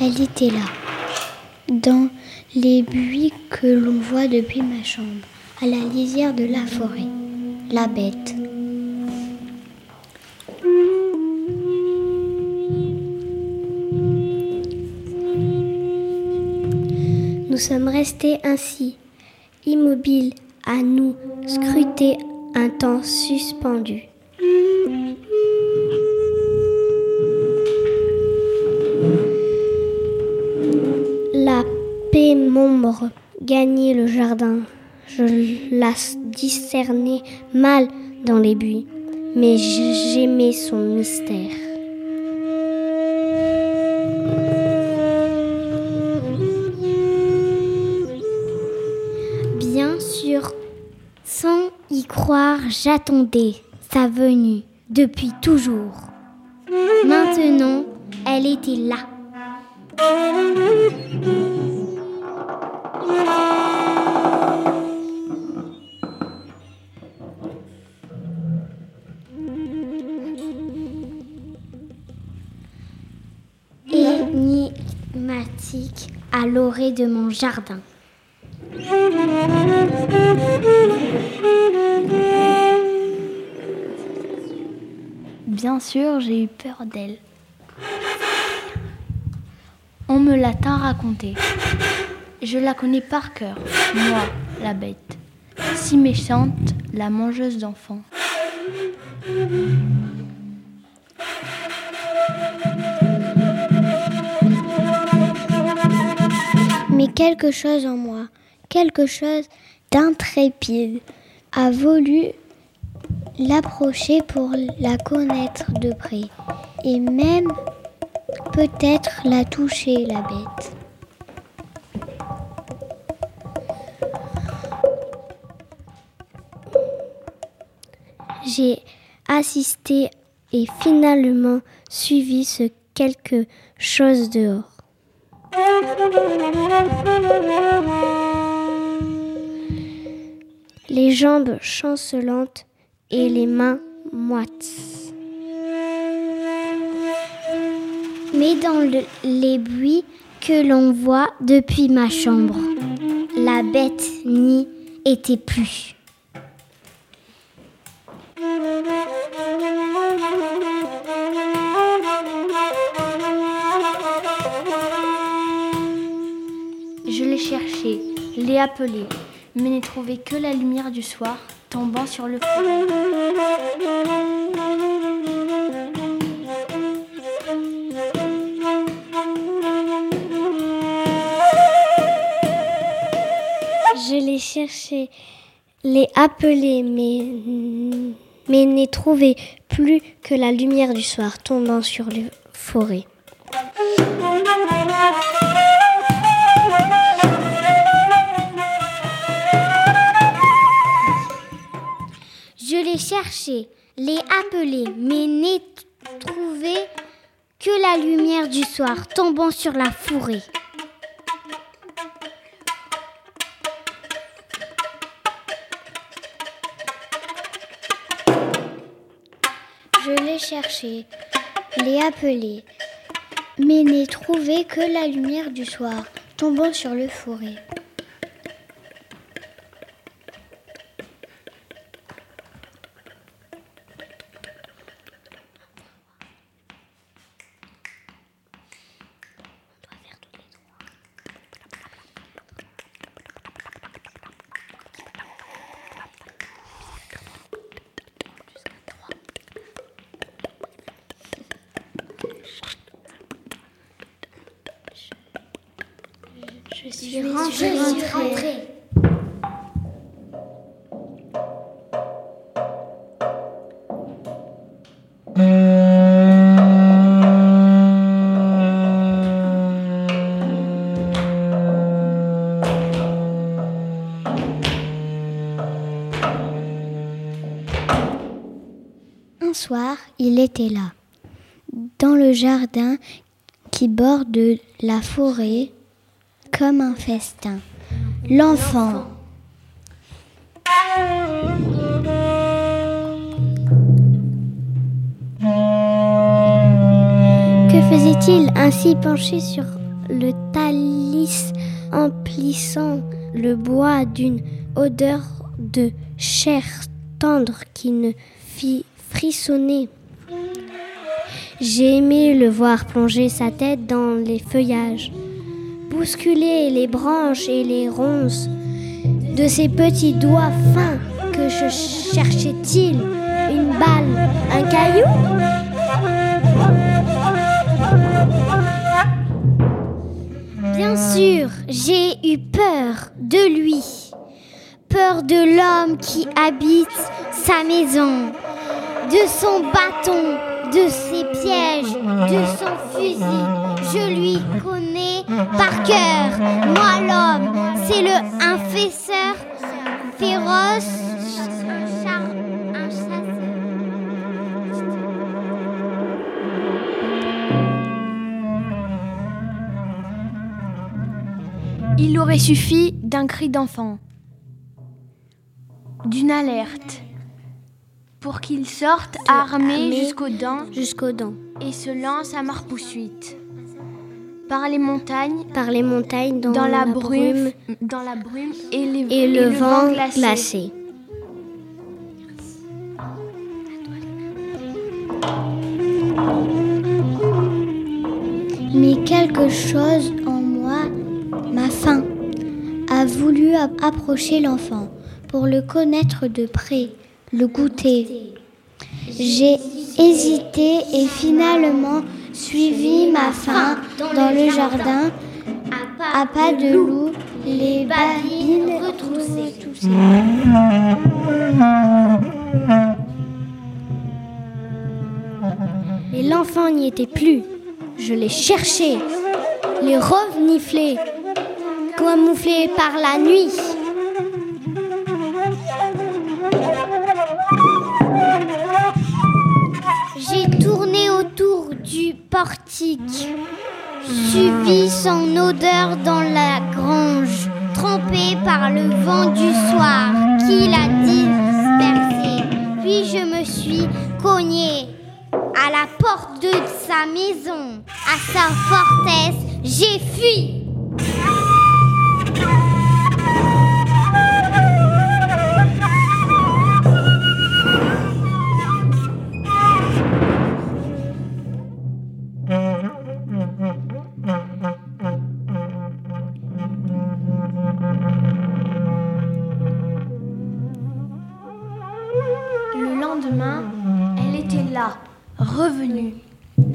[0.00, 0.66] elle était là,
[1.68, 2.08] dans
[2.54, 5.26] les buis que l'on voit depuis ma chambre,
[5.62, 7.06] à la lisière de la forêt,
[7.70, 8.34] la bête.
[17.48, 18.96] Nous sommes restés ainsi,
[19.66, 20.34] immobiles,
[20.66, 22.16] à nous scruter
[22.54, 24.11] un temps suspendu.
[32.34, 33.10] Pénombre
[33.42, 34.60] gagnait le jardin.
[35.06, 35.24] Je
[35.70, 37.22] la discernais
[37.52, 37.88] mal
[38.24, 38.86] dans les buis,
[39.36, 41.50] mais j'aimais son mystère.
[49.58, 50.52] Bien sûr,
[51.24, 53.54] sans y croire, j'attendais
[53.90, 56.08] sa venue depuis toujours.
[57.04, 57.84] Maintenant,
[58.26, 58.96] elle était là.
[75.14, 77.80] Énigmatique à l'orée de mon jardin.
[85.46, 87.18] Bien sûr, j'ai eu peur d'elle.
[90.08, 91.34] On me l'a tant raconté.
[92.42, 93.56] Je la connais par cœur,
[93.94, 94.24] moi,
[94.60, 95.16] la bête.
[95.76, 98.02] Si méchante, la mangeuse d'enfants.
[106.90, 108.26] Mais quelque chose en moi,
[108.68, 109.44] quelque chose
[109.92, 110.98] d'intrépide,
[111.52, 112.32] a voulu
[113.38, 114.50] l'approcher pour
[114.80, 116.24] la connaître de près
[116.84, 117.52] et même
[118.52, 120.81] peut-être la toucher, la bête.
[128.46, 128.78] J'ai
[129.28, 130.08] assisté
[130.52, 132.64] et finalement suivi ce
[132.94, 133.46] quelque
[133.78, 134.68] chose dehors.
[140.88, 142.66] Les jambes chancelantes
[143.10, 143.78] et les mains
[144.12, 144.68] moites.
[148.34, 150.04] Mais dans le- les buis
[150.40, 152.56] que l'on voit depuis ma chambre,
[153.36, 154.66] la bête n'y
[155.04, 155.94] était plus.
[168.42, 169.06] Cherché, l'ai appelé,
[169.54, 171.38] mais n'ai trouvé que la lumière du soir
[171.70, 172.46] tombant sur le feu.
[183.94, 185.08] Je l'ai cherché,
[185.84, 187.24] l'ai appelé, mais,
[188.48, 189.36] mais n'ai trouvé
[189.68, 193.06] plus que la lumière du soir tombant sur les forêts.
[203.08, 205.60] Cherché, l'ai appelé, mais n'ai
[206.20, 206.74] trouvé
[207.58, 210.42] que la lumière du soir tombant sur la forêt.
[220.04, 221.04] Je l'ai cherché,
[221.84, 222.62] l'ai appelé,
[223.58, 226.04] mais n'ai trouvé que la lumière du soir
[226.36, 227.56] tombant sur le forêt.
[256.84, 258.68] Je suis rentrée.
[279.40, 280.92] Un soir, il était là,
[282.00, 282.96] dans le jardin
[283.70, 285.70] qui borde la forêt,
[286.56, 287.58] comme un festin.
[288.28, 289.04] L'enfant.
[297.70, 299.64] Que faisait-il ainsi penché sur
[300.08, 301.52] le talis,
[301.92, 303.00] emplissant
[303.34, 304.40] le bois d'une
[304.76, 305.20] odeur
[305.58, 306.62] de chair
[307.18, 309.88] tendre qui ne fit frissonner?
[311.60, 315.12] J'ai aimé le voir plonger sa tête dans les feuillages,
[315.92, 318.48] bousculer les branches et les ronces
[319.36, 320.98] de ses petits doigts fins.
[321.32, 321.68] Que je
[322.14, 322.96] cherchait-il
[323.50, 325.06] Une balle Un caillou?
[330.74, 333.82] Bien sûr, j'ai eu peur de lui,
[334.88, 336.88] peur de l'homme qui habite
[337.32, 338.32] sa maison,
[339.10, 340.38] de son bâton,
[340.72, 341.92] de ses pièges,
[342.30, 343.42] de son fusil.
[343.92, 345.11] Je lui connais
[345.56, 346.38] par cœur.
[346.38, 347.52] Moi, l'homme,
[347.86, 349.34] c'est le infesseur
[350.18, 351.02] féroce,
[352.74, 353.22] un chasseur.
[361.98, 363.98] Il aurait suffi d'un cri d'enfant,
[366.06, 367.02] d'une alerte
[368.20, 373.36] pour qu'il sorte armé jusqu'aux dents, jusqu'aux dents et se lance à marpoussuite
[374.52, 378.84] par les montagnes, par les montagnes dans, dans la, la brume, dans la brume et,
[378.84, 380.20] les, et, et le, le, vent, vent glacé.
[380.20, 380.72] glacé.
[388.74, 390.80] Mais quelque chose en moi,
[391.50, 392.04] ma faim,
[392.90, 394.88] a voulu approcher l'enfant
[395.28, 396.90] pour le connaître de près
[397.32, 398.34] le goûter.
[399.08, 399.56] J'ai
[399.98, 402.02] hésité et finalement
[402.32, 405.10] suivi ma faim dans le jardin
[406.14, 407.12] à pas de loup,
[407.46, 409.54] les babines retroussées.
[416.14, 417.42] Et l'enfant n'y était plus.
[417.98, 418.98] Je l'ai cherché,
[419.82, 420.96] les reveniflé,
[421.96, 423.50] camouflé par la nuit.
[432.32, 433.28] Portique,
[434.04, 440.06] suivi son odeur dans la grange, trempé par le vent du soir
[440.38, 442.42] qui l'a dispersé.
[442.80, 443.86] Puis je me suis
[444.22, 444.88] cogné
[445.32, 446.52] à la porte de
[446.88, 450.61] sa maison, à sa forteresse, j'ai fui.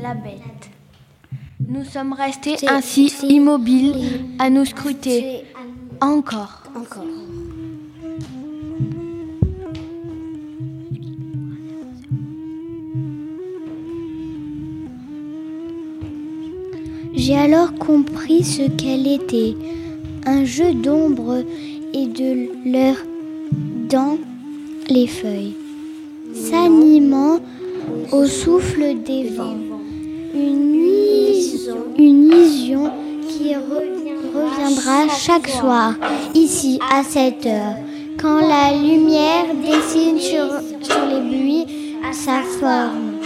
[0.07, 0.69] La bête.
[1.67, 5.43] Nous sommes restés ainsi immobiles à nous scruter.
[5.99, 6.63] Encore.
[6.75, 7.03] Encore.
[17.13, 19.55] J'ai alors compris ce qu'elle était,
[20.25, 21.43] un jeu d'ombre
[21.93, 22.95] et de leur
[23.89, 24.17] dans
[24.87, 25.55] les feuilles,
[26.33, 27.39] s'animant
[28.13, 29.66] au souffle des vents.
[30.33, 32.91] Une, illusion, une illusion
[33.27, 35.93] qui reviendra chaque soir,
[36.33, 37.75] ici à cette heure,
[38.19, 40.47] quand la lumière dessine sur,
[40.81, 41.65] sur les buis
[42.13, 43.17] sa forme.